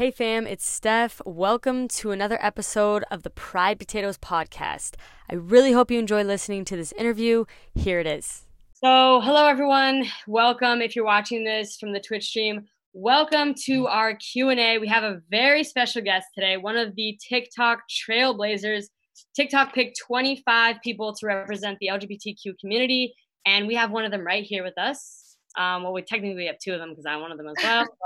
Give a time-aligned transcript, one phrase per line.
[0.00, 1.20] Hey fam, it's Steph.
[1.26, 4.94] Welcome to another episode of the Pride Potatoes podcast.
[5.28, 7.44] I really hope you enjoy listening to this interview.
[7.74, 8.46] Here it is.
[8.72, 10.06] So, hello everyone.
[10.26, 12.64] Welcome if you're watching this from the Twitch stream.
[12.94, 14.78] Welcome to our Q&A.
[14.78, 18.84] We have a very special guest today, one of the TikTok trailblazers.
[19.36, 23.12] TikTok picked 25 people to represent the LGBTQ community,
[23.44, 25.36] and we have one of them right here with us.
[25.58, 27.86] Um, well, we technically have two of them because I'm one of them as well.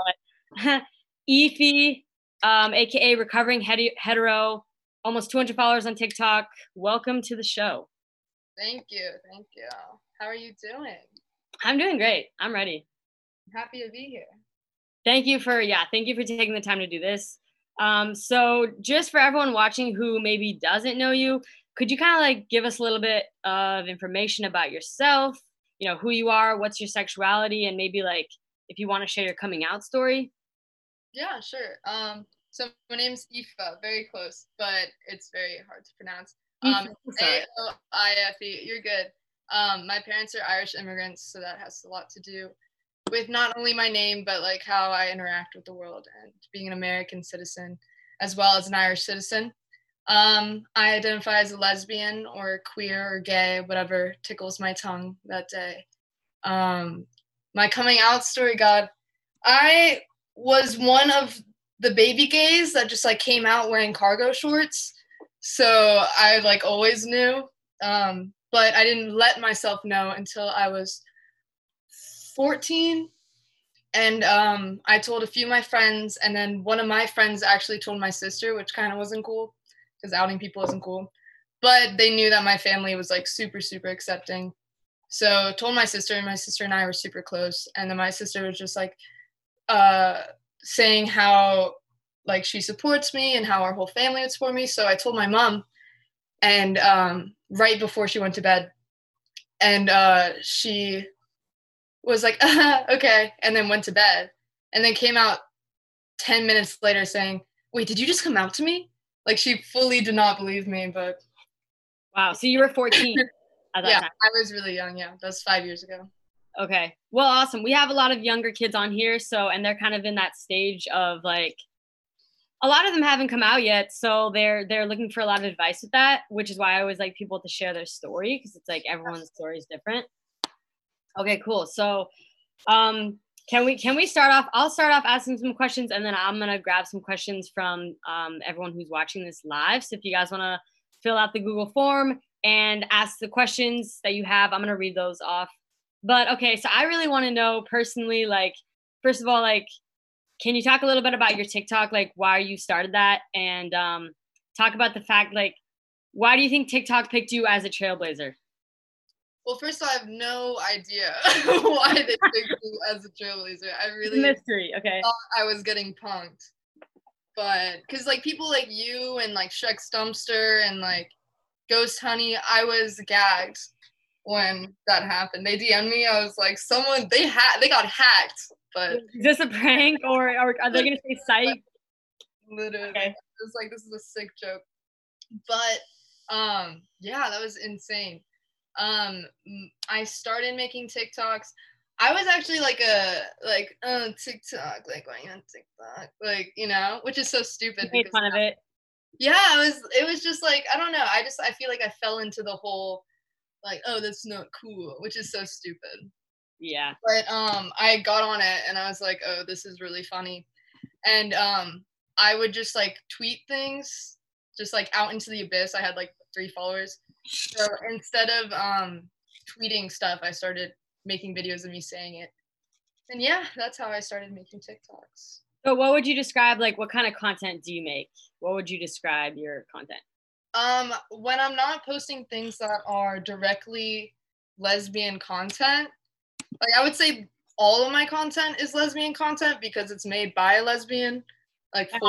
[0.63, 0.83] But
[1.29, 2.03] Efi,
[2.43, 4.65] um, aka Recovering Hetero,
[5.03, 6.47] almost 200 followers on TikTok.
[6.75, 7.89] Welcome to the show.
[8.57, 9.09] Thank you.
[9.31, 9.67] Thank you.
[10.19, 10.95] How are you doing?
[11.63, 12.27] I'm doing great.
[12.39, 12.85] I'm ready.
[13.47, 14.25] I'm happy to be here.
[15.03, 17.37] Thank you for, yeah, thank you for taking the time to do this.
[17.79, 21.41] Um, so, just for everyone watching who maybe doesn't know you,
[21.75, 25.37] could you kind of like give us a little bit of information about yourself?
[25.79, 28.29] You know, who you are, what's your sexuality, and maybe like
[28.69, 30.31] if you want to share your coming out story?
[31.15, 31.79] Yeah, sure.
[31.87, 36.35] Um, so my name's Aoife, very close, but it's very hard to pronounce.
[36.61, 36.89] Um,
[37.21, 39.11] A-O-I-F-E, you're good.
[39.51, 42.49] Um, my parents are Irish immigrants, so that has a lot to do
[43.11, 46.67] with not only my name, but like how I interact with the world and being
[46.67, 47.77] an American citizen
[48.19, 49.53] as well as an Irish citizen.
[50.07, 55.49] Um, I identify as a lesbian or queer or gay, whatever tickles my tongue that
[55.49, 55.85] day.
[56.43, 57.05] Um,
[57.53, 58.89] my coming out story, God,
[59.43, 60.01] I
[60.35, 61.39] was one of
[61.79, 64.93] the baby gays that just like came out wearing cargo shorts.
[65.39, 67.47] So I like always knew.
[67.81, 71.01] Um, but I didn't let myself know until I was
[72.35, 73.09] 14.
[73.93, 77.43] And um, I told a few of my friends, and then one of my friends
[77.43, 79.55] actually told my sister, which kind of wasn't cool
[80.01, 81.11] because outing people isn't cool.
[81.61, 84.51] But they knew that my family was like super, super accepting.
[85.07, 87.67] So told my sister, and my sister and I were super close.
[87.77, 88.95] And then my sister was just like,
[89.67, 90.21] uh,
[90.59, 91.75] saying how
[92.25, 94.65] like she supports me and how our whole family would support me.
[94.65, 95.63] So I told my mom,
[96.41, 98.71] and um, right before she went to bed,
[99.61, 101.07] and uh, she
[102.03, 102.37] was like,
[102.89, 104.31] "Okay," and then went to bed,
[104.73, 105.39] and then came out
[106.17, 107.41] ten minutes later saying,
[107.73, 108.89] "Wait, did you just come out to me?"
[109.25, 111.19] Like she fully did not believe me, but
[112.15, 112.33] wow.
[112.33, 113.17] So you were fourteen.
[113.83, 114.09] yeah, time.
[114.23, 114.97] I was really young.
[114.97, 116.09] Yeah, that was five years ago.
[116.59, 116.95] Okay.
[117.11, 117.63] Well, awesome.
[117.63, 120.15] We have a lot of younger kids on here, so and they're kind of in
[120.15, 121.57] that stage of like
[122.63, 125.39] a lot of them haven't come out yet, so they're they're looking for a lot
[125.39, 128.37] of advice with that, which is why I always like people to share their story
[128.37, 130.05] because it's like everyone's story is different.
[131.19, 131.65] Okay, cool.
[131.65, 132.07] So,
[132.67, 136.15] um can we can we start off I'll start off asking some questions and then
[136.17, 139.83] I'm to grab some questions from um, everyone who's watching this live.
[139.83, 140.59] So if you guys want to
[141.03, 144.95] fill out the Google form and ask the questions that you have, I'm to read
[144.95, 145.49] those off
[146.05, 148.53] but okay, so I really want to know personally, like,
[149.01, 149.65] first of all, like,
[150.39, 153.73] can you talk a little bit about your TikTok, like why you started that, and
[153.73, 154.11] um,
[154.55, 155.55] talk about the fact, like,
[156.11, 158.33] why do you think TikTok picked you as a trailblazer?
[159.47, 161.15] Well, first of all, I have no idea
[161.61, 163.71] why they picked you as a trailblazer.
[163.83, 164.73] I really mystery.
[164.77, 165.01] Okay.
[165.37, 166.51] I was getting punked,
[167.35, 171.09] but because like people like you and like Shrek Stumpster and like
[171.67, 173.57] Ghost Honey, I was gagged
[174.25, 175.45] when that happened.
[175.45, 176.05] They DM'd me.
[176.05, 178.41] I was like, someone they had they got hacked.
[178.73, 181.63] But is this a prank or, or are they gonna say psych?
[182.49, 183.07] Literally, okay.
[183.07, 184.61] it was like this is a sick joke.
[185.47, 188.21] But um, yeah, that was insane.
[188.77, 189.25] Um,
[189.89, 191.47] I started making TikToks.
[191.97, 196.99] I was actually like a like uh TikTok, like going on TikTok, like you know,
[197.03, 197.85] which is so stupid.
[197.85, 198.57] You made fun of it.
[199.17, 199.81] Yeah, it was.
[199.97, 201.05] It was just like I don't know.
[201.09, 203.05] I just I feel like I fell into the whole
[203.65, 206.11] like, oh, that's not cool, which is so stupid.
[206.59, 206.93] Yeah.
[207.05, 210.45] But um, I got on it and I was like, oh, this is really funny,
[211.05, 211.83] and um,
[212.17, 214.17] I would just like tweet things,
[214.57, 215.75] just like out into the abyss.
[215.75, 219.03] I had like three followers, so instead of um
[219.49, 220.71] tweeting stuff, I started
[221.05, 222.29] making videos of me saying it,
[223.09, 225.39] and yeah, that's how I started making TikToks.
[225.65, 226.59] So, what would you describe?
[226.59, 228.09] Like, what kind of content do you make?
[228.39, 230.01] What would you describe your content?
[230.55, 234.13] Um, when I'm not posting things that are directly
[234.57, 235.89] lesbian content,
[236.61, 240.55] like I would say all of my content is lesbian content because it's made by
[240.55, 241.23] a lesbian,
[241.73, 241.99] like for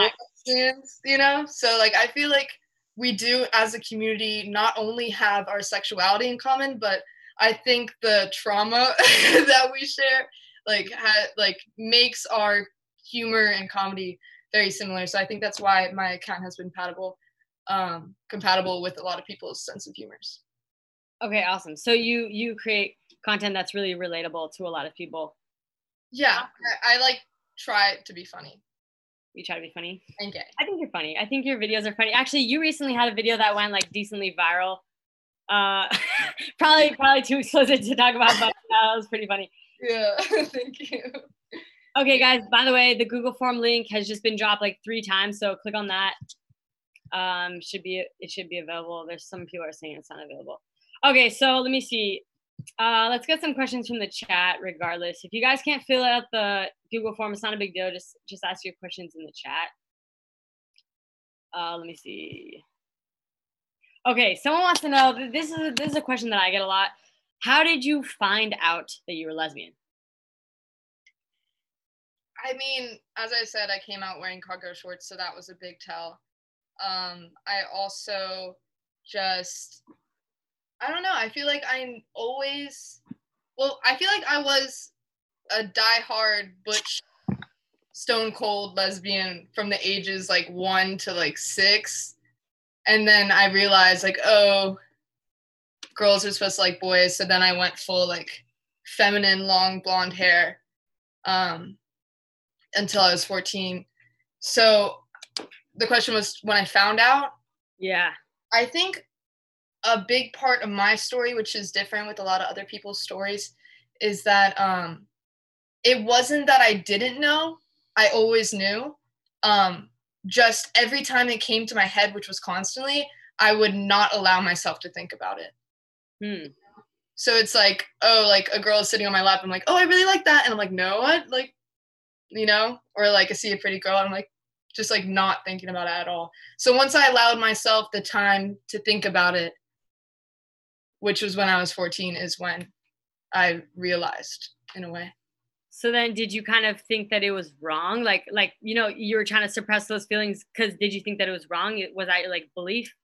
[0.46, 1.44] lesbians, you know?
[1.48, 2.50] So like I feel like
[2.96, 7.00] we do as a community not only have our sexuality in common, but
[7.38, 10.28] I think the trauma that we share
[10.66, 12.66] like ha- like makes our
[13.04, 14.18] humor and comedy
[14.52, 15.06] very similar.
[15.06, 17.18] So I think that's why my account has been compatible
[17.68, 20.42] um, compatible with a lot of people's sense of humors.
[21.22, 21.76] Okay, awesome.
[21.76, 25.36] So you you create content that's really relatable to a lot of people.
[26.12, 26.42] Yeah,
[26.84, 27.20] I, I like
[27.58, 28.60] try to be funny.
[29.34, 30.02] You try to be funny.
[30.18, 30.42] And gay.
[30.58, 31.18] I think you're funny.
[31.18, 32.12] I think your videos are funny.
[32.12, 34.78] Actually, you recently had a video that went like decently viral.
[35.48, 35.86] Uh,
[36.58, 39.50] probably probably too explicit to talk about, but that was pretty funny.
[39.80, 41.02] Yeah, thank you.
[41.98, 42.42] Okay, guys.
[42.50, 45.56] By the way, the Google form link has just been dropped like three times, so
[45.56, 46.14] click on that.
[47.12, 49.04] Um, should be it should be available.
[49.06, 50.60] There's some people are saying it's not available.
[51.04, 52.22] Okay, so let me see.
[52.78, 54.56] Uh, let's get some questions from the chat.
[54.60, 57.90] Regardless, if you guys can't fill out the Google form, it's not a big deal.
[57.90, 59.68] Just just ask your questions in the chat.
[61.56, 62.60] Uh, let me see.
[64.06, 65.30] Okay, someone wants to know.
[65.32, 66.88] This is this is a question that I get a lot.
[67.40, 69.72] How did you find out that you were lesbian?
[72.44, 75.54] I mean, as I said, I came out wearing cargo shorts, so that was a
[75.60, 76.20] big tell.
[76.84, 78.56] Um, I also
[79.04, 79.82] just
[80.80, 81.12] I don't know.
[81.14, 83.00] I feel like I'm always
[83.56, 84.92] well, I feel like I was
[85.50, 87.00] a die-hard butch
[87.92, 92.14] stone cold lesbian from the ages like 1 to like 6.
[92.86, 94.78] And then I realized like, oh,
[95.94, 98.44] girls are supposed to like boys, so then I went full like
[98.84, 100.60] feminine long blonde hair
[101.24, 101.78] um
[102.74, 103.84] until I was 14.
[104.40, 104.98] So
[105.76, 107.32] the question was when I found out.
[107.78, 108.10] Yeah.
[108.52, 109.06] I think
[109.84, 113.02] a big part of my story, which is different with a lot of other people's
[113.02, 113.54] stories,
[114.00, 115.06] is that um,
[115.84, 117.58] it wasn't that I didn't know.
[117.96, 118.96] I always knew.
[119.42, 119.90] Um,
[120.26, 123.06] just every time it came to my head, which was constantly,
[123.38, 125.52] I would not allow myself to think about it.
[126.22, 126.52] Hmm.
[127.14, 129.40] So it's like, oh, like a girl is sitting on my lap.
[129.42, 130.44] I'm like, oh, I really like that.
[130.44, 131.30] And I'm like, no, what?
[131.30, 131.54] Like,
[132.28, 132.78] you know?
[132.94, 133.96] Or like I see a pretty girl.
[133.96, 134.28] I'm like,
[134.76, 136.30] just like not thinking about it at all.
[136.58, 139.54] So once I allowed myself the time to think about it,
[141.00, 142.68] which was when I was 14, is when
[143.34, 145.12] I realized in a way.
[145.70, 148.02] So then did you kind of think that it was wrong?
[148.02, 151.18] Like like you know, you were trying to suppress those feelings cuz did you think
[151.18, 151.82] that it was wrong?
[151.94, 152.94] Was that like belief?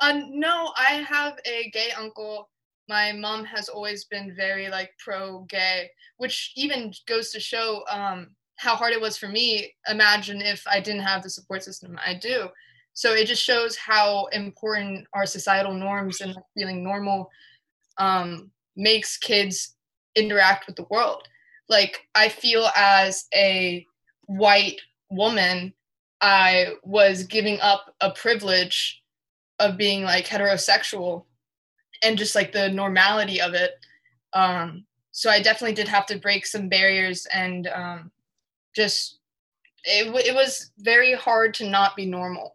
[0.00, 2.50] Uh no, I have a gay uncle.
[2.88, 8.34] My mom has always been very like pro gay, which even goes to show um
[8.56, 9.74] how hard it was for me.
[9.88, 12.48] Imagine if I didn't have the support system I do
[12.94, 17.28] so it just shows how important our societal norms and feeling normal
[17.98, 19.74] um, makes kids
[20.14, 21.28] interact with the world
[21.68, 23.84] like i feel as a
[24.26, 24.80] white
[25.10, 25.74] woman
[26.20, 29.02] i was giving up a privilege
[29.58, 31.24] of being like heterosexual
[32.02, 33.72] and just like the normality of it
[34.34, 38.10] um, so i definitely did have to break some barriers and um,
[38.74, 39.18] just
[39.84, 42.54] it, it was very hard to not be normal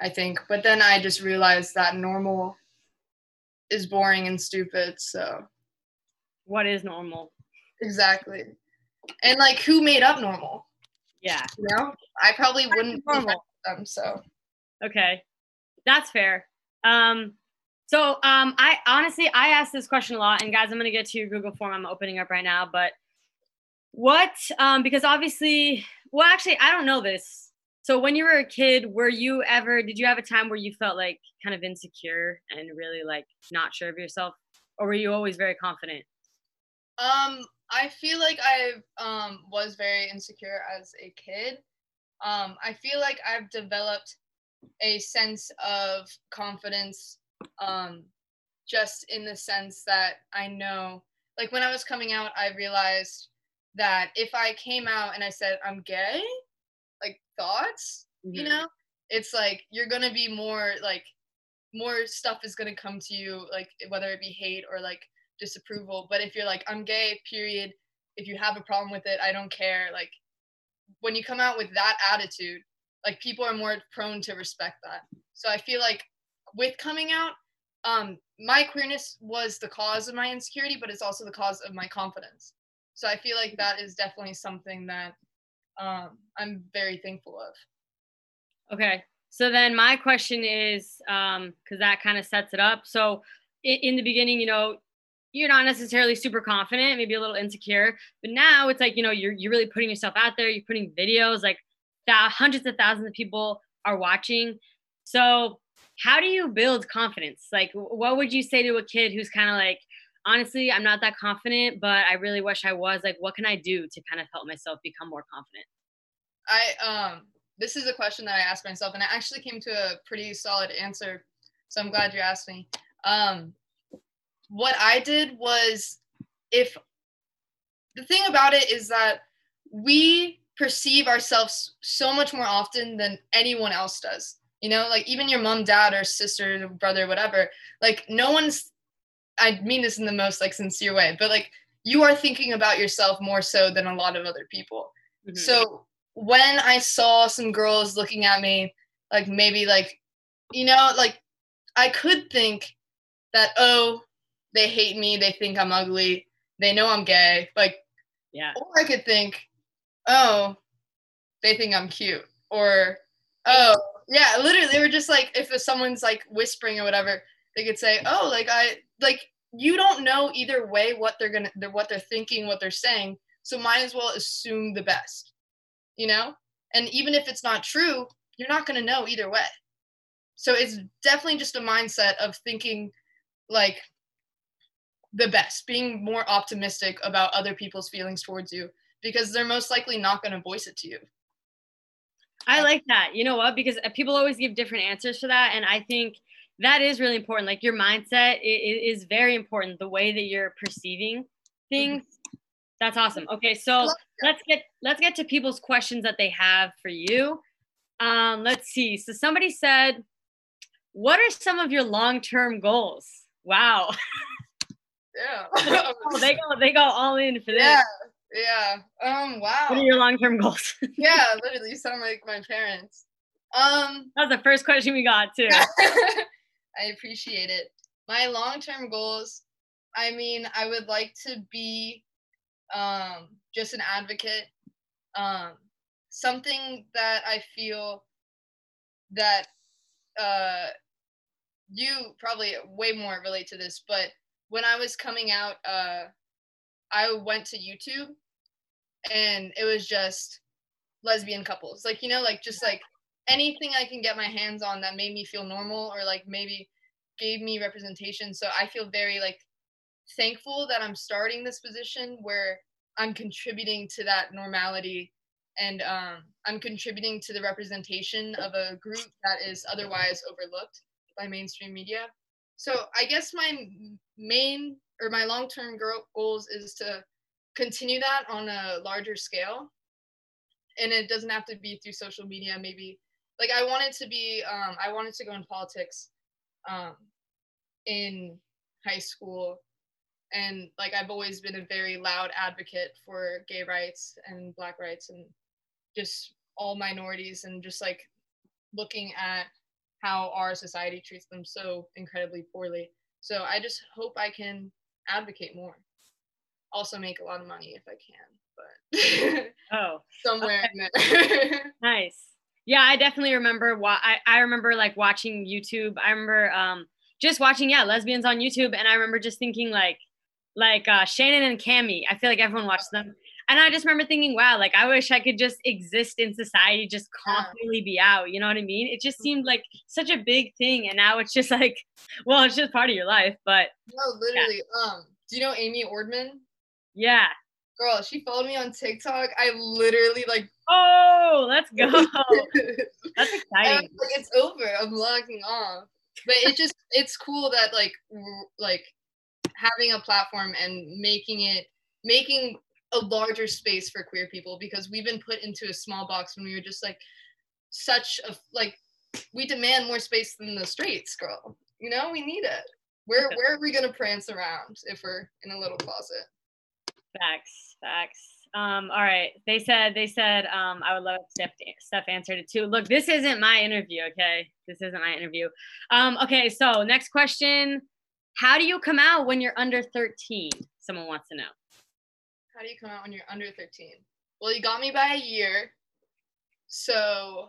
[0.00, 0.38] I think.
[0.48, 2.56] But then I just realized that normal
[3.70, 5.00] is boring and stupid.
[5.00, 5.46] So,
[6.44, 7.32] what is normal?
[7.80, 8.44] Exactly.
[9.22, 10.66] And like, who made up normal?
[11.22, 11.42] Yeah.
[11.58, 13.86] You know, I probably wouldn't normal them.
[13.86, 14.20] So.
[14.84, 15.22] Okay,
[15.86, 16.46] that's fair.
[16.84, 17.34] Um,
[17.86, 21.06] so um, I honestly I ask this question a lot, and guys, I'm gonna get
[21.06, 21.72] to your Google form.
[21.72, 22.92] I'm opening up right now, but
[23.94, 24.34] what?
[24.58, 27.44] Um, because obviously, well, actually, I don't know this
[27.84, 30.56] so when you were a kid, were you ever did you have a time where
[30.56, 34.34] you felt like kind of insecure and really like not sure of yourself
[34.78, 36.02] or were you always very confident?
[36.96, 41.58] Um I feel like I um was very insecure as a kid.
[42.24, 44.16] Um I feel like I've developed
[44.80, 47.18] a sense of confidence
[47.60, 48.04] um
[48.66, 51.02] just in the sense that I know
[51.38, 53.28] like when I was coming out I realized
[53.76, 56.22] that if I came out and I said I'm gay,
[57.02, 58.34] like thoughts mm-hmm.
[58.34, 58.66] you know
[59.10, 61.04] it's like you're gonna be more like
[61.74, 65.00] more stuff is gonna come to you like whether it be hate or like
[65.40, 66.06] disapproval.
[66.10, 67.72] But if you're like i'm gay period.
[68.16, 69.88] If you have a problem with it i don't care.
[69.92, 70.10] Like
[71.00, 72.62] when you come out with that attitude
[73.04, 75.02] like people are more prone to respect that.
[75.34, 76.02] So i feel like
[76.56, 77.32] with coming out
[77.84, 81.74] um my queerness was the cause of my insecurity but it's also the cause of
[81.74, 82.54] my confidence
[82.94, 85.14] so i feel like that is definitely something that
[85.80, 88.74] um, I'm very thankful of.
[88.74, 89.04] Okay.
[89.30, 92.82] So then my question is, because um, that kind of sets it up.
[92.84, 93.22] So
[93.64, 94.76] in, in the beginning, you know,
[95.32, 99.10] you're not necessarily super confident, maybe a little insecure, but now it's like, you know,
[99.10, 101.58] you're, you're really putting yourself out there, you're putting videos, like
[102.06, 104.56] that hundreds of thousands of people are watching.
[105.02, 105.58] So
[105.98, 107.48] how do you build confidence?
[107.52, 109.80] Like, what would you say to a kid who's kind of like,
[110.26, 113.00] honestly, I'm not that confident, but I really wish I was.
[113.04, 115.66] Like, what can I do to kind of help myself become more confident?
[116.48, 117.22] I um
[117.58, 120.34] this is a question that I asked myself and I actually came to a pretty
[120.34, 121.24] solid answer.
[121.68, 122.68] So I'm glad you asked me.
[123.04, 123.54] Um
[124.48, 125.98] what I did was
[126.50, 126.76] if
[127.96, 129.20] the thing about it is that
[129.70, 135.28] we perceive ourselves so much more often than anyone else does you know like even
[135.28, 137.48] your mom dad or sister brother whatever
[137.82, 138.70] like no one's
[139.38, 141.50] i mean this in the most like sincere way but like
[141.84, 144.90] you are thinking about yourself more so than a lot of other people
[145.26, 145.36] mm-hmm.
[145.36, 148.72] so when i saw some girls looking at me
[149.12, 150.00] like maybe like
[150.52, 151.20] you know like
[151.76, 152.74] i could think
[153.32, 154.00] that oh
[154.54, 156.26] they hate me they think i'm ugly
[156.58, 157.76] they know i'm gay like
[158.32, 159.40] yeah or i could think
[160.08, 160.56] oh
[161.42, 162.96] they think i'm cute or
[163.46, 163.74] oh
[164.08, 167.22] yeah literally they were just like if someone's like whispering or whatever
[167.56, 169.20] they could say oh like i like
[169.52, 173.16] you don't know either way what they're gonna they're, what they're thinking what they're saying
[173.42, 175.32] so might as well assume the best
[175.96, 176.34] you know?
[176.72, 178.06] And even if it's not true
[178.36, 179.46] you're not gonna know either way.
[180.36, 182.90] So it's definitely just a mindset of thinking
[183.48, 183.80] like
[185.12, 188.68] the best being more optimistic about other people's feelings towards you
[189.02, 190.98] because they're most likely not going to voice it to you.
[192.48, 193.10] I like that.
[193.14, 193.54] You know what?
[193.54, 196.16] Because uh, people always give different answers for that and i think
[196.60, 197.46] that is really important.
[197.46, 201.24] Like your mindset is very important the way that you're perceiving
[201.70, 202.02] things.
[202.02, 202.36] Mm-hmm.
[202.80, 203.26] that's awesome.
[203.32, 203.88] Okay so
[204.22, 207.40] let's get let's get to people's questions that they have for you.
[208.00, 208.96] Um let's see.
[208.96, 210.04] So somebody said
[210.92, 213.08] what are some of your long-term goals?
[213.44, 213.90] Wow.
[215.16, 215.46] Yeah.
[215.54, 217.62] Oh, they go they go all in for this.
[217.62, 217.82] Yeah
[218.32, 218.76] yeah.
[219.00, 219.66] Um wow.
[219.68, 220.74] What are your long-term goals?
[220.98, 223.04] Yeah literally you sound like my parents.
[223.54, 225.48] Um that was the first question we got too
[226.80, 227.68] I appreciate it.
[228.08, 229.42] My long term goals,
[229.96, 232.04] I mean, I would like to be
[232.74, 234.46] um, just an advocate,
[235.14, 235.52] um,
[236.10, 238.04] something that I feel
[239.12, 239.46] that
[240.20, 240.68] uh,
[241.70, 244.08] you probably way more relate to this, but
[244.48, 246.04] when I was coming out, uh,
[246.92, 248.08] I went to YouTube
[249.12, 250.40] and it was just
[251.02, 251.84] lesbian couples.
[251.84, 252.80] Like, you know, like just like
[253.28, 256.68] anything I can get my hands on that made me feel normal or like maybe
[257.18, 258.34] gave me representation.
[258.34, 259.38] So I feel very like
[260.16, 262.58] thankful that I'm starting this position where
[262.98, 265.12] I'm contributing to that normality
[265.58, 270.82] and um, I'm contributing to the representation of a group that is otherwise overlooked
[271.16, 272.06] by mainstream media.
[272.56, 273.68] So I guess my
[274.18, 275.76] main or my long-term
[276.14, 277.04] goals is to
[277.56, 279.70] continue that on a larger scale
[280.78, 282.98] and it doesn't have to be through social media maybe
[283.38, 286.10] like I wanted to be um, I wanted to go in politics
[286.68, 286.94] um,
[287.86, 288.38] in
[288.86, 289.58] high school
[290.32, 295.10] and like I've always been a very loud advocate for gay rights and black rights
[295.10, 295.24] and
[295.96, 298.00] just all minorities and just like
[298.74, 299.46] looking at
[300.00, 302.90] how our society treats them so incredibly poorly.
[303.20, 304.70] So I just hope I can
[305.08, 305.76] advocate more.
[306.72, 311.60] Also make a lot of money if I can, but oh, somewhere okay.
[311.82, 312.33] nice
[312.66, 315.94] yeah i definitely remember wa- I, I remember like watching youtube.
[316.04, 316.86] I remember um
[317.20, 319.98] just watching yeah lesbians on youtube and i remember just thinking like
[320.56, 322.02] like uh shannon and Cammie.
[322.08, 323.14] I feel like everyone watched them.
[323.48, 326.86] And i just remember thinking wow like i wish i could just exist in society
[326.86, 328.88] just constantly be out you know what i mean?
[328.88, 331.76] It just seemed like such a big thing and now it's just like
[332.26, 334.92] well it's just part of your life but no literally yeah.
[334.92, 336.30] um do you know amy ordman
[336.94, 337.26] yeah.
[337.78, 339.30] Girl she followed me on tiktok.
[339.36, 341.88] I literally like Oh, let's go.
[343.16, 343.90] That's exciting.
[343.98, 344.64] like, it's over.
[344.80, 345.84] I'm logging off.
[346.26, 347.92] But it just it's cool that like
[348.58, 348.84] like
[349.54, 351.66] having a platform and making it
[352.04, 352.56] making
[352.92, 356.44] a larger space for queer people because we've been put into a small box when
[356.44, 356.98] we were just like
[357.70, 358.76] such a like
[359.32, 361.56] we demand more space than the streets, girl.
[361.80, 362.64] You know, we need it.
[363.06, 366.24] Where where are we gonna prance around if we're in a little closet?
[367.18, 368.33] Facts, facts.
[368.54, 369.30] Um, all right.
[369.46, 372.66] They said they said um, I would love Steph, Steph answered it too.
[372.66, 374.48] Look, this isn't my interview, okay?
[374.68, 375.48] This isn't my interview.
[375.90, 377.82] Um, okay, so next question.
[378.36, 380.50] How do you come out when you're under 13?
[380.80, 381.44] Someone wants to know.
[382.54, 383.90] How do you come out when you're under 13?
[384.40, 385.72] Well, you got me by a year.
[386.68, 387.48] So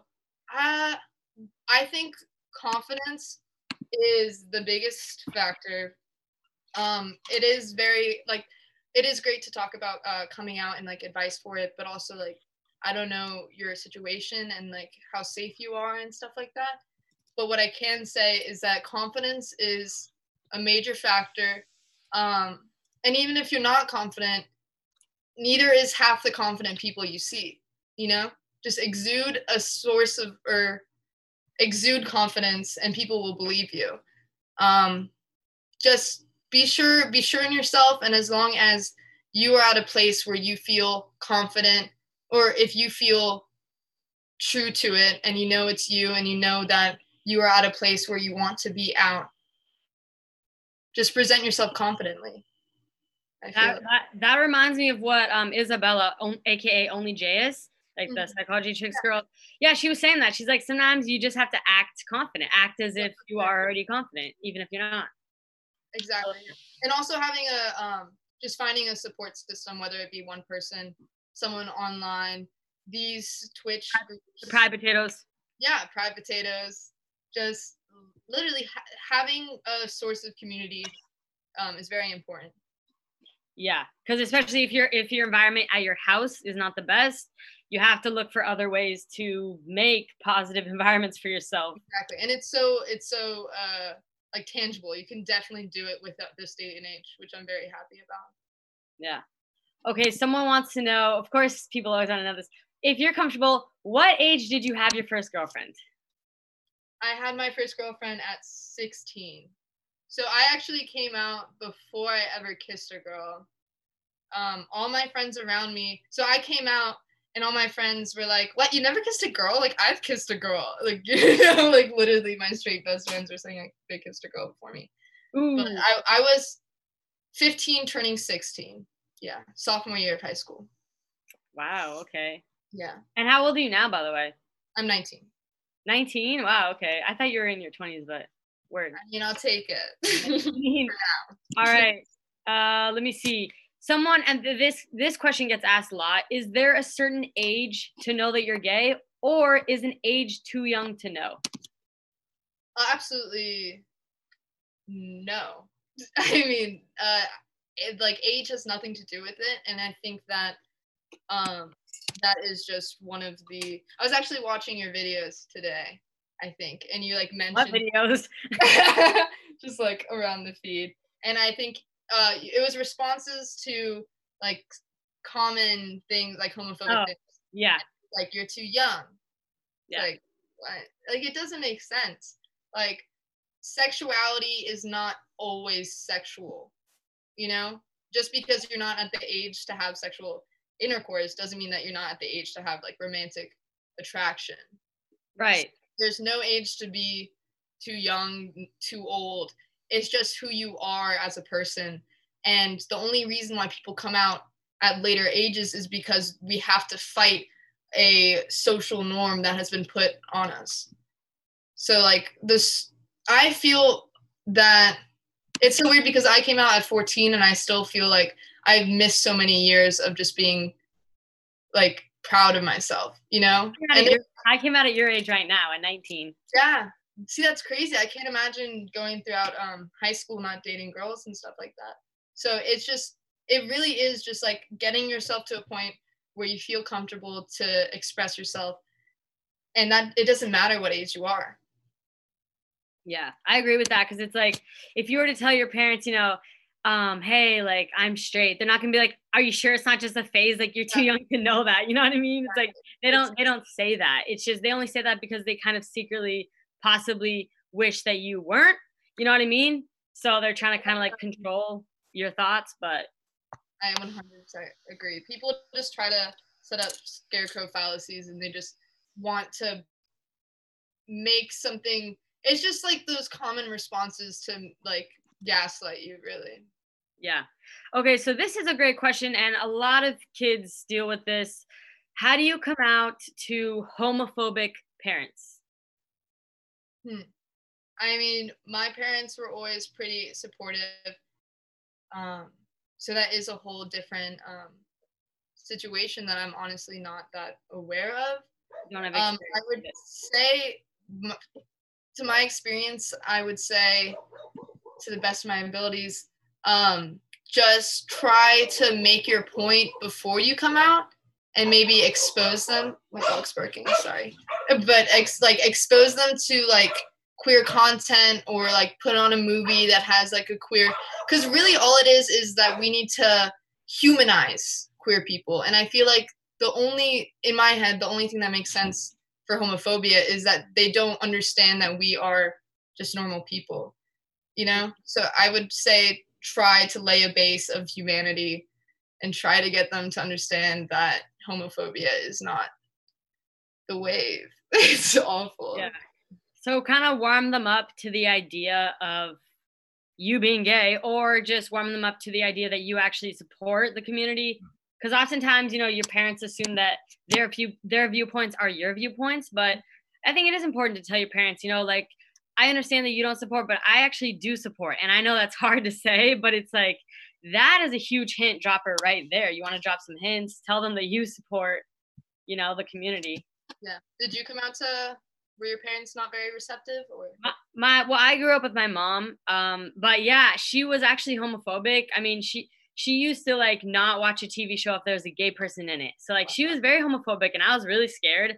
[0.58, 0.96] uh,
[1.70, 2.16] I think
[2.60, 3.40] confidence
[3.92, 5.98] is the biggest factor.
[6.76, 8.46] Um, it is very like
[8.96, 11.86] it is great to talk about uh, coming out and like advice for it, but
[11.86, 12.40] also like
[12.84, 16.80] I don't know your situation and like how safe you are and stuff like that.
[17.36, 20.12] But what I can say is that confidence is
[20.54, 21.66] a major factor.
[22.14, 22.60] Um,
[23.04, 24.46] and even if you're not confident,
[25.38, 27.60] neither is half the confident people you see.
[27.98, 28.32] You know,
[28.64, 30.84] just exude a source of or
[31.60, 34.00] exude confidence, and people will believe you.
[34.60, 35.10] Um,
[35.82, 36.25] just
[36.56, 38.94] be sure be sure in yourself and as long as
[39.34, 41.90] you are at a place where you feel confident
[42.30, 43.46] or if you feel
[44.40, 47.66] true to it and you know it's you and you know that you are at
[47.66, 49.28] a place where you want to be out
[50.96, 52.46] just present yourself confidently
[53.44, 58.16] that, that, that reminds me of what um isabella aka only js like mm-hmm.
[58.16, 59.22] the psychology chicks girl.
[59.62, 60.36] Yeah she was saying that.
[60.36, 62.52] She's like sometimes you just have to act confident.
[62.54, 65.06] Act as if you are already confident even if you're not
[65.96, 66.38] exactly.
[66.84, 68.12] And also having a um
[68.42, 70.96] just finding a support system whether it be one person
[71.34, 72.48] someone online
[72.88, 73.90] these twitch
[74.42, 75.26] the pride potatoes.
[75.60, 76.92] Yeah pride potatoes.
[77.34, 77.78] Just
[78.30, 80.86] literally ha- having a source of community
[81.60, 82.52] um, is very important.
[83.56, 87.30] Yeah because especially if your if your environment at your house is not the best
[87.70, 91.78] you have to look for other ways to make positive environments for yourself.
[91.88, 92.18] Exactly.
[92.22, 93.94] And it's so it's so uh
[94.36, 94.96] like tangible.
[94.96, 98.30] You can definitely do it without this day and age which i'm very happy about.
[99.00, 99.22] Yeah.
[99.90, 102.50] Okay someone wants to know of course people always want to know this.
[102.84, 105.74] If you're comfortable what age did you have your first girlfriend?
[107.02, 109.48] I had my first girlfriend at 16
[110.08, 113.48] so i actually came out before i ever kissed a girl.
[114.36, 116.96] Um, all my friends around me so i came out
[117.36, 118.74] and all my friends were like, "What?
[118.74, 119.60] You never kissed a girl?
[119.60, 120.76] Like I've kissed a girl.
[120.84, 124.30] Like you know, like literally, my straight best friends were saying like, they kissed a
[124.30, 124.90] girl before me.
[125.38, 125.58] Ooh.
[125.58, 126.60] But I, I was
[127.36, 128.86] 15, turning 16.
[129.22, 130.68] Yeah, sophomore year of high school.
[131.56, 132.00] Wow.
[132.02, 132.44] Okay.
[132.72, 132.96] Yeah.
[133.18, 134.34] And how old are you now, by the way?
[134.78, 135.22] I'm 19.
[135.86, 136.44] 19.
[136.44, 136.72] Wow.
[136.76, 137.00] Okay.
[137.08, 138.28] I thought you were in your 20s, but
[138.70, 138.94] word.
[139.10, 140.90] You know, I'll take it.
[141.58, 142.06] All right.
[142.48, 143.50] Uh, let me see
[143.86, 148.14] someone and this this question gets asked a lot is there a certain age to
[148.14, 151.36] know that you're gay or is an age too young to know?
[152.92, 153.84] Absolutely
[154.88, 155.68] no.
[156.18, 157.22] I mean uh
[157.78, 160.56] it, like age has nothing to do with it and i think that
[161.30, 161.72] um
[162.22, 166.00] that is just one of the i was actually watching your videos today
[166.42, 168.28] i think and you like mentioned what videos?
[169.62, 170.94] just like around the feed
[171.26, 171.78] and i think
[172.14, 174.04] uh, it was responses to
[174.42, 174.64] like
[175.26, 177.20] common things like homophobic oh, things.
[177.52, 177.78] Yeah.
[178.18, 179.04] Like you're too young.
[179.90, 180.04] Yeah.
[180.04, 180.22] Like
[180.58, 181.14] what?
[181.14, 182.38] Like it doesn't make sense.
[182.76, 183.04] Like
[183.62, 186.72] sexuality is not always sexual.
[187.36, 187.82] You know?
[188.14, 190.44] Just because you're not at the age to have sexual
[190.80, 193.52] intercourse doesn't mean that you're not at the age to have like romantic
[194.00, 194.56] attraction.
[195.38, 195.70] Right.
[196.00, 197.32] There's no age to be
[197.84, 199.52] too young, too old
[199.90, 202.02] it's just who you are as a person.
[202.46, 204.42] And the only reason why people come out
[204.82, 207.46] at later ages is because we have to fight
[207.96, 210.94] a social norm that has been put on us.
[211.76, 212.92] So like this
[213.30, 214.10] i feel
[214.48, 214.98] that
[215.62, 218.88] it's so weird because i came out at 14 and i still feel like i've
[218.88, 220.74] missed so many years of just being
[221.74, 223.72] like proud of myself you know?
[223.90, 226.90] And your, i came out at your age right now at 19 yeah
[227.28, 231.36] see that's crazy i can't imagine going throughout um, high school not dating girls and
[231.36, 231.96] stuff like that
[232.34, 235.94] so it's just it really is just like getting yourself to a point
[236.34, 238.78] where you feel comfortable to express yourself
[239.76, 241.58] and that it doesn't matter what age you are
[243.06, 244.62] yeah i agree with that because it's like
[244.96, 246.36] if you were to tell your parents you know
[246.86, 248.60] um, hey, like I'm straight.
[248.60, 250.60] They're not gonna be like, are you sure it's not just a phase?
[250.60, 251.88] Like you're too young to know that.
[251.88, 252.46] You know what I mean?
[252.46, 254.22] It's like they don't they don't say that.
[254.28, 256.48] It's just they only say that because they kind of secretly
[256.86, 258.78] possibly wish that you weren't.
[259.18, 259.86] You know what I mean?
[260.14, 263.08] So they're trying to kind of like control your thoughts, but
[263.82, 264.22] I 100%
[264.92, 265.24] agree.
[265.28, 268.78] People just try to set up scarecrow fallacies and they just
[269.20, 269.84] want to
[271.08, 275.08] make something it's just like those common responses to like
[275.46, 276.64] gaslight you really
[277.20, 277.44] yeah
[277.96, 281.66] okay so this is a great question and a lot of kids deal with this
[282.16, 284.72] how do you come out to homophobic
[285.02, 285.55] parents
[287.08, 287.22] Hmm.
[288.00, 290.82] I mean, my parents were always pretty supportive.
[292.16, 292.52] Um,
[292.98, 294.74] so that is a whole different um,
[295.56, 298.40] situation that I'm honestly not that aware of.
[298.94, 300.82] Um, I would say,
[302.16, 304.16] to my experience, I would say,
[305.02, 306.28] to the best of my abilities,
[306.66, 311.06] um, just try to make your point before you come out
[311.56, 312.96] and maybe expose them.
[313.12, 313.86] My dog's barking.
[314.00, 314.36] Sorry,
[314.70, 316.96] but ex- like expose them to like
[317.38, 320.92] queer content or like put on a movie that has like a queer.
[321.28, 323.52] Because really, all it is is that we need to
[323.88, 326.28] humanize queer people, and I feel like
[326.60, 329.16] the only in my head the only thing that makes sense
[329.46, 332.56] for homophobia is that they don't understand that we are
[332.98, 333.96] just normal people
[334.56, 338.68] you know so i would say try to lay a base of humanity
[339.22, 342.68] and try to get them to understand that homophobia is not
[343.88, 344.48] the wave.
[344.72, 345.76] it's awful.
[345.78, 345.90] Yeah.
[346.62, 349.36] So kind of warm them up to the idea of
[350.18, 353.96] you being gay or just warm them up to the idea that you actually support
[353.96, 354.60] the community
[355.00, 359.50] because oftentimes you know your parents assume that their view their viewpoints are your viewpoints
[359.50, 359.78] but
[360.26, 362.08] i think it is important to tell your parents you know like
[362.58, 365.56] i understand that you don't support but i actually do support and i know that's
[365.66, 366.98] hard to say but it's like
[367.54, 369.52] that is a huge hint dropper right there.
[369.52, 371.84] You want to drop some hints tell them that you support
[372.46, 373.46] you know the community.
[373.82, 373.98] Yeah.
[374.20, 375.18] Did you come out to
[375.60, 377.30] were your parents not very receptive or?
[377.44, 381.38] My, my well i grew up with my mom um but yeah she was actually
[381.38, 382.08] homophobic.
[382.16, 385.26] I mean she she used to like not watch a tv show if there was
[385.26, 386.14] a gay person in it.
[386.20, 388.58] So like she was very homophobic and i was really scared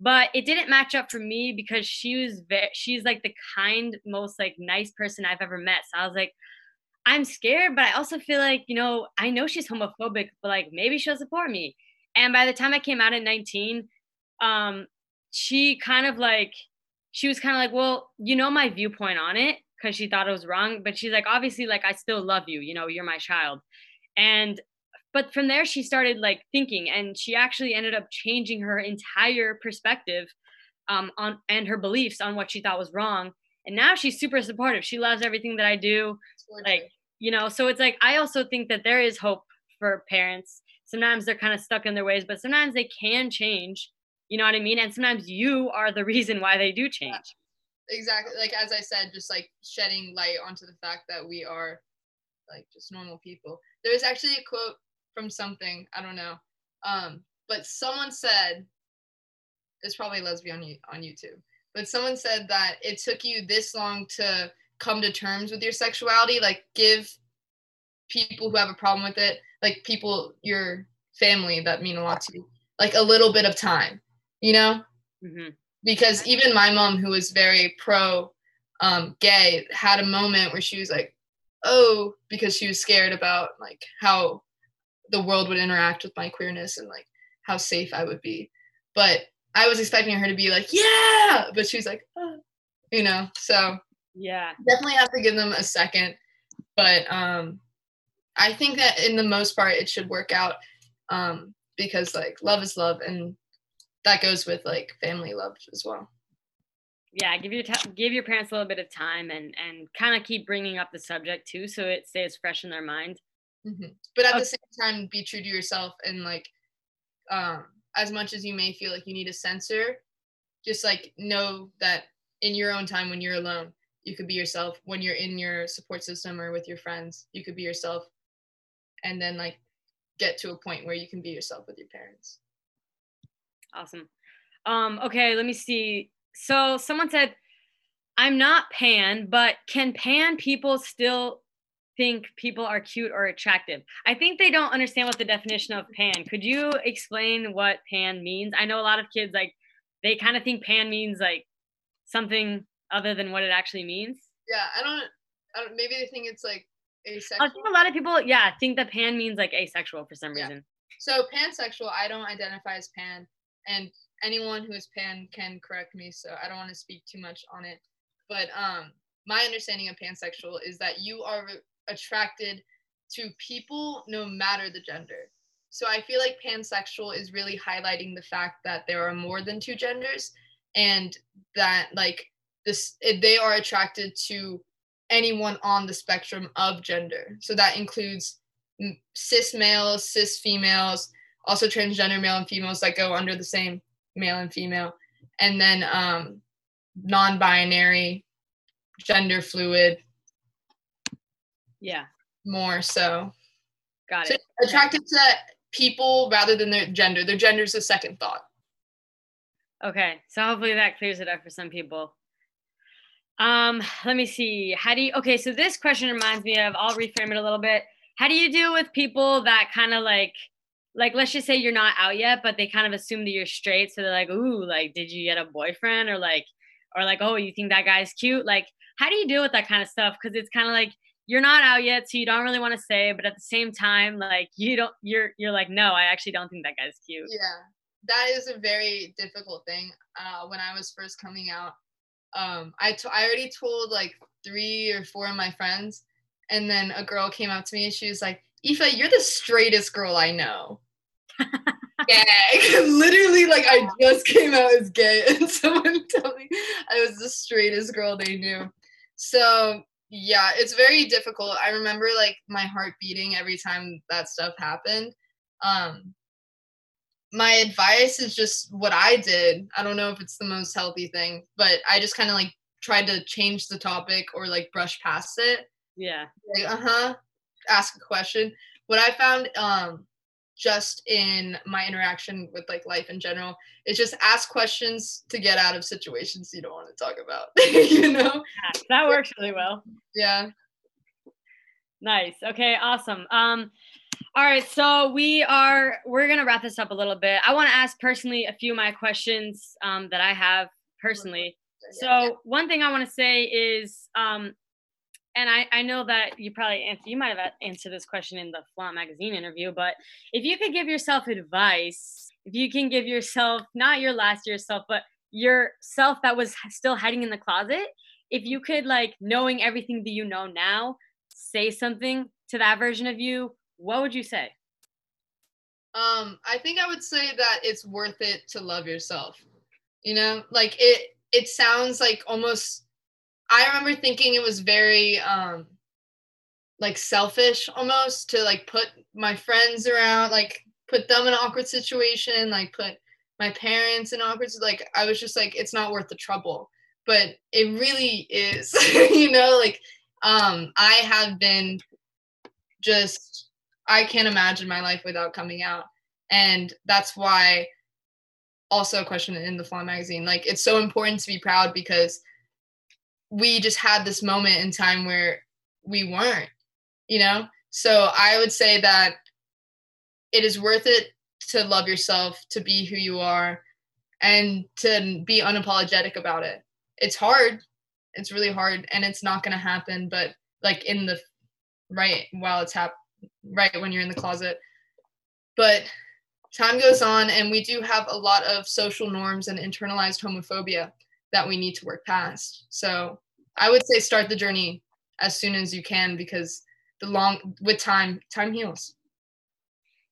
[0.00, 3.96] but it didn't match up for me because she was very she's like the kind
[4.06, 5.82] most like nice person i've ever met.
[5.92, 6.32] So i was like
[7.08, 10.68] i'm scared but i also feel like you know i know she's homophobic but like
[10.72, 11.74] maybe she'll support me.
[12.14, 13.88] And by the time i came out at 19
[14.40, 14.86] um
[15.30, 16.52] she kind of like
[17.12, 20.28] she was kind of like well you know my viewpoint on it because she thought
[20.28, 23.04] it was wrong but she's like obviously like i still love you you know you're
[23.04, 23.60] my child.
[24.16, 24.60] And
[25.14, 29.58] but from there she started like thinking and she actually ended up changing her entire
[29.62, 30.28] perspective
[30.88, 33.32] um, on and her beliefs on what she thought was wrong.
[33.66, 34.84] And now she's super supportive.
[34.84, 36.18] She loves everything that i do.
[36.64, 39.42] Like you know so it's like i also think that there is hope
[39.78, 43.90] for parents sometimes they're kind of stuck in their ways but sometimes they can change
[44.28, 44.78] you know what I mean?
[44.78, 47.36] And sometimes you are the reason why they do change.
[47.90, 48.34] Yeah, exactly.
[48.38, 51.80] Like as I said, just like shedding light onto the fact that we are
[52.48, 53.58] like just normal people.
[53.84, 54.76] There was actually a quote
[55.14, 56.34] from something, I don't know.
[56.86, 58.66] Um, but someone said
[59.82, 61.40] it's probably lesbian on, on YouTube.
[61.74, 65.72] But someone said that it took you this long to come to terms with your
[65.72, 67.12] sexuality, like give
[68.08, 70.86] people who have a problem with it, like people your
[71.18, 72.48] family that mean a lot to you,
[72.80, 74.00] like a little bit of time
[74.40, 74.82] you know?
[75.24, 75.50] Mm-hmm.
[75.84, 78.32] Because even my mom, who was very pro
[78.80, 81.14] um, gay, had a moment where she was like,
[81.64, 84.42] oh, because she was scared about like how
[85.10, 87.06] the world would interact with my queerness and like
[87.42, 88.50] how safe I would be.
[88.94, 89.22] But
[89.54, 92.38] I was expecting her to be like, yeah, but she was like, oh.
[92.92, 93.78] you know, so
[94.18, 96.16] yeah, definitely have to give them a second.
[96.76, 97.60] But um,
[98.36, 100.54] I think that in the most part, it should work out
[101.10, 103.34] um, because like love is love and
[104.04, 106.10] that goes with like family love as well
[107.12, 110.14] yeah give your t- give your parents a little bit of time and and kind
[110.14, 113.18] of keep bringing up the subject too so it stays fresh in their mind
[113.66, 113.86] mm-hmm.
[114.14, 114.40] but at okay.
[114.40, 116.46] the same time be true to yourself and like
[117.30, 117.64] um
[117.96, 119.96] as much as you may feel like you need a censor
[120.64, 122.04] just like know that
[122.42, 123.72] in your own time when you're alone
[124.04, 127.44] you could be yourself when you're in your support system or with your friends you
[127.44, 128.04] could be yourself
[129.04, 129.58] and then like
[130.18, 132.40] get to a point where you can be yourself with your parents
[133.74, 134.08] Awesome.
[134.66, 136.10] Um, okay, let me see.
[136.34, 137.34] So someone said,
[138.16, 141.42] I'm not pan, but can pan people still
[141.96, 143.82] think people are cute or attractive?
[144.06, 146.24] I think they don't understand what the definition of pan.
[146.28, 148.52] Could you explain what pan means?
[148.58, 149.54] I know a lot of kids like
[150.02, 151.46] they kind of think pan means like
[152.06, 154.18] something other than what it actually means.
[154.48, 155.02] Yeah, I don't,
[155.54, 156.66] I don't maybe they think it's like
[157.06, 157.46] asexual.
[157.46, 160.32] I think a lot of people, yeah, think that pan means like asexual for some
[160.32, 160.50] reason.
[160.50, 160.60] Yeah.
[161.00, 163.26] So pansexual, I don't identify as pan
[163.68, 163.90] and
[164.22, 167.44] anyone who is pan can correct me so i don't want to speak too much
[167.52, 167.78] on it
[168.28, 168.90] but um
[169.26, 171.46] my understanding of pansexual is that you are
[171.88, 172.62] attracted
[173.10, 175.30] to people no matter the gender
[175.70, 179.60] so i feel like pansexual is really highlighting the fact that there are more than
[179.60, 180.32] two genders
[180.74, 181.18] and
[181.54, 182.26] that like
[182.68, 184.60] this they are attracted to
[185.10, 188.40] anyone on the spectrum of gender so that includes
[189.14, 191.10] cis males cis females
[191.46, 193.80] also transgender male and females that go under the same
[194.14, 194.94] male and female,
[195.40, 196.42] and then um,
[197.02, 198.24] non-binary,
[198.98, 199.98] gender fluid.
[201.80, 202.04] Yeah.
[202.44, 203.32] More so.
[204.10, 204.40] Got so it.
[204.62, 205.18] Attracted to
[205.72, 207.24] people rather than their gender.
[207.24, 208.42] Their gender is a second thought.
[209.84, 212.14] Okay, so hopefully that clears it up for some people.
[213.38, 214.74] Um, let me see.
[214.76, 215.12] How do you?
[215.14, 216.74] Okay, so this question reminds me of.
[216.76, 217.84] I'll reframe it a little bit.
[218.16, 220.34] How do you deal with people that kind of like
[220.94, 223.46] like let's just say you're not out yet, but they kind of assume that you're
[223.46, 223.92] straight.
[223.92, 226.08] So they're like, ooh, like, did you get a boyfriend?
[226.08, 226.44] Or like,
[226.96, 228.44] or like, oh, you think that guy's cute?
[228.44, 228.66] Like,
[228.98, 230.16] how do you deal with that kind of stuff?
[230.20, 230.92] Cause it's kind of like
[231.28, 233.70] you're not out yet, so you don't really want to say, but at the same
[233.70, 237.28] time, like you don't you're you're like, no, I actually don't think that guy's cute.
[237.30, 237.38] Yeah.
[238.08, 239.90] That is a very difficult thing.
[240.18, 241.74] Uh, when I was first coming out,
[242.36, 244.14] um, I, t- I already told like
[244.44, 246.02] three or four of my friends,
[246.50, 249.20] and then a girl came up to me and she was like, Aoife, you're the
[249.20, 250.80] straightest girl I know.
[252.08, 252.24] gag.
[252.88, 256.48] Literally, like I just came out as gay, and someone told me
[256.90, 258.70] I was the straightest girl they knew.
[259.16, 261.56] So yeah, it's very difficult.
[261.62, 265.14] I remember like my heart beating every time that stuff happened.
[265.62, 266.14] Um,
[267.32, 269.68] my advice is just what I did.
[269.76, 272.52] I don't know if it's the most healthy thing, but I just kind of like
[272.80, 275.66] tried to change the topic or like brush past it.
[275.96, 276.26] Yeah.
[276.54, 277.14] Like, uh-huh.
[277.68, 278.52] Ask a question.
[278.86, 280.06] What I found um
[280.56, 285.56] just in my interaction with like life in general is just ask questions to get
[285.56, 287.48] out of situations you don't want to talk about.
[287.90, 288.42] you know?
[288.42, 289.84] Yeah, that works really well.
[290.14, 290.48] Yeah.
[292.00, 292.36] Nice.
[292.42, 293.26] Okay, awesome.
[293.30, 293.70] Um
[294.34, 297.40] all right, so we are we're gonna wrap this up a little bit.
[297.46, 300.68] I want to ask personally a few of my questions um, that I have
[301.02, 301.56] personally.
[301.92, 304.52] So one thing I want to say is, um,
[305.36, 308.50] and I, I know that you probably answer, you might have answered this question in
[308.50, 309.94] the Flaunt magazine interview, but
[310.32, 314.58] if you could give yourself advice, if you can give yourself not your last year
[314.58, 317.86] self, but yourself that was still hiding in the closet,
[318.30, 320.96] if you could like knowing everything that you know now,
[321.28, 324.50] say something to that version of you, what would you say?
[325.94, 329.36] Um, I think I would say that it's worth it to love yourself.
[330.04, 332.84] You know, like it it sounds like almost
[333.50, 335.66] I remember thinking it was very um
[336.80, 341.66] like selfish almost to like put my friends around, like put them in an awkward
[341.66, 342.94] situation, like put
[343.40, 346.70] my parents in awkward like I was just like it's not worth the trouble.
[347.06, 348.72] But it really is,
[349.14, 349.80] you know, like
[350.22, 351.80] um I have been
[352.80, 353.47] just
[353.88, 355.84] I can't imagine my life without coming out.
[356.30, 357.66] And that's why
[358.70, 360.24] also a question in the Flaunt magazine.
[360.24, 362.20] Like it's so important to be proud because
[363.30, 365.42] we just had this moment in time where
[365.84, 366.50] we weren't,
[367.08, 367.46] you know?
[367.70, 369.14] So I would say that
[370.32, 371.08] it is worth it
[371.50, 373.62] to love yourself, to be who you are,
[374.20, 376.62] and to be unapologetic about it.
[376.98, 377.60] It's hard.
[378.14, 381.18] It's really hard and it's not going to happen, but like in the
[381.90, 382.94] right while it's hap-
[383.52, 384.58] right when you're in the closet.
[385.56, 385.84] But
[386.56, 390.92] time goes on and we do have a lot of social norms and internalized homophobia
[391.32, 392.66] that we need to work past.
[392.70, 393.18] So
[393.56, 394.82] I would say start the journey
[395.20, 396.62] as soon as you can because
[397.00, 398.94] the long with time time heals.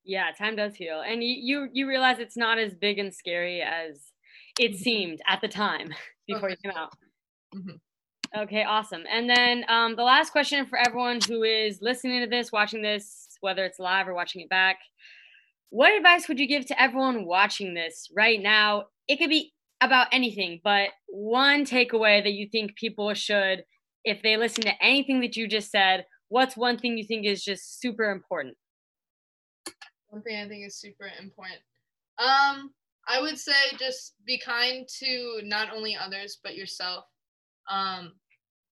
[0.05, 1.03] Yeah, time does heal.
[1.07, 4.03] And you you, you realize it's not as big and scary as
[4.59, 4.83] it mm-hmm.
[4.83, 5.89] seemed at the time
[6.27, 6.93] before you came out.
[7.55, 7.77] Mm-hmm.
[8.41, 9.05] Okay, awesome.
[9.11, 13.26] And then um, the last question for everyone who is listening to this, watching this,
[13.41, 14.79] whether it's live or watching it back,
[15.71, 18.85] what advice would you give to everyone watching this right now?
[19.09, 23.65] It could be about anything, but one takeaway that you think people should,
[24.05, 27.45] if they listen to anything that you just said, what's one thing you think is
[27.45, 28.57] just super important?
[30.09, 31.61] One thing I think is super important.
[32.19, 32.71] Um,
[33.09, 37.05] I would say just be kind to not only others but yourself.
[37.71, 38.13] Um,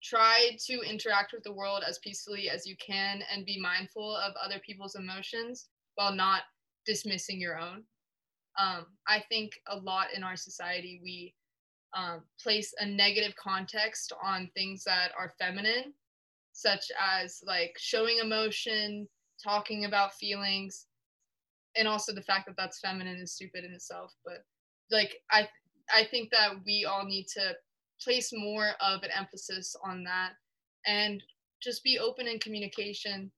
[0.07, 4.33] try to interact with the world as peacefully as you can and be mindful of
[4.43, 6.43] other people's emotions while not
[6.85, 7.83] dismissing your own.
[8.59, 11.33] Um, I think a lot in our society we
[11.95, 15.93] um, place a negative context on things that are feminine,
[16.53, 19.07] such as like showing emotion,
[19.43, 20.87] talking about feelings,
[21.75, 24.13] and also the fact that that's feminine is stupid in itself.
[24.25, 24.43] But
[24.91, 25.47] like I,
[25.93, 27.55] I think that we all need to
[28.01, 30.33] place more of an emphasis on that
[30.85, 31.23] and
[31.61, 33.31] just be open in communication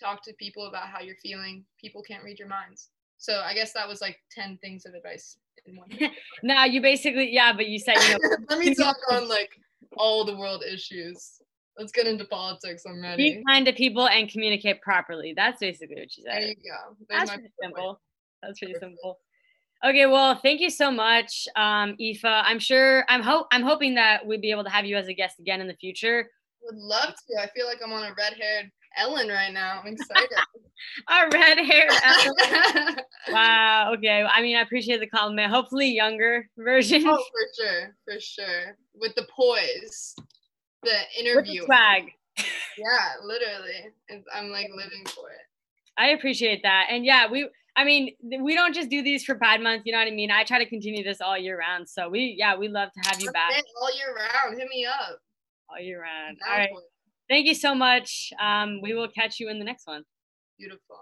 [0.00, 1.64] talk to people about how you're feeling.
[1.80, 2.88] People can't read your minds.
[3.18, 5.88] So I guess that was like 10 things of advice in one.
[6.42, 9.50] no, you basically, yeah, but you said, you know, let me talk on like
[9.96, 11.42] all the world issues.
[11.78, 12.84] Let's get into politics.
[12.86, 13.36] I'm ready.
[13.36, 15.34] Be kind to people and communicate properly.
[15.36, 16.34] That's basically what she said.
[16.34, 16.96] There you go.
[17.08, 18.00] There's That's pretty simple.
[18.42, 19.18] That's pretty simple.
[19.82, 22.24] Okay, well, thank you so much, um, Aoife.
[22.24, 25.14] I'm sure I'm hope I'm hoping that we'd be able to have you as a
[25.14, 26.30] guest again in the future.
[26.62, 27.42] Would love to.
[27.42, 29.80] I feel like I'm on a red-haired Ellen right now.
[29.80, 30.28] I'm excited.
[31.08, 32.96] a red hair Ellen.
[33.30, 33.94] wow.
[33.96, 34.22] Okay.
[34.22, 35.50] I mean, I appreciate the compliment.
[35.50, 37.04] Hopefully, younger version.
[37.06, 38.76] Oh, for sure, for sure.
[38.94, 40.14] With the poise,
[40.82, 41.62] the interview.
[41.62, 42.04] With the swag.
[42.76, 43.94] yeah, literally.
[44.34, 45.40] I'm like living for it.
[45.96, 47.48] I appreciate that, and yeah, we.
[47.76, 49.82] I mean, we don't just do these for Pride Month.
[49.84, 50.30] You know what I mean?
[50.30, 51.88] I try to continue this all year round.
[51.88, 53.52] So we, yeah, we love to have you back.
[53.80, 54.58] All year round.
[54.58, 55.20] Hit me up.
[55.70, 56.38] All year round.
[56.46, 56.70] All right.
[57.28, 58.32] Thank you so much.
[58.42, 60.04] Um, we will catch you in the next one.
[60.58, 60.96] Beautiful.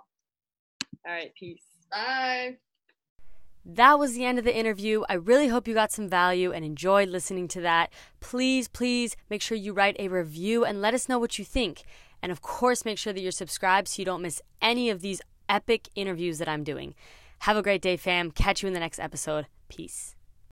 [1.07, 1.33] All right.
[1.39, 1.65] Peace.
[1.91, 2.59] Bye.
[3.65, 5.05] That was the end of the interview.
[5.09, 7.93] I really hope you got some value and enjoyed listening to that.
[8.21, 11.83] Please, please make sure you write a review and let us know what you think.
[12.23, 15.21] And of course, make sure that you're subscribed so you don't miss any of these
[15.49, 16.95] epic interviews that I'm doing.
[17.41, 18.31] Have a great day, fam.
[18.31, 19.47] Catch you in the next episode.
[19.69, 20.15] Peace.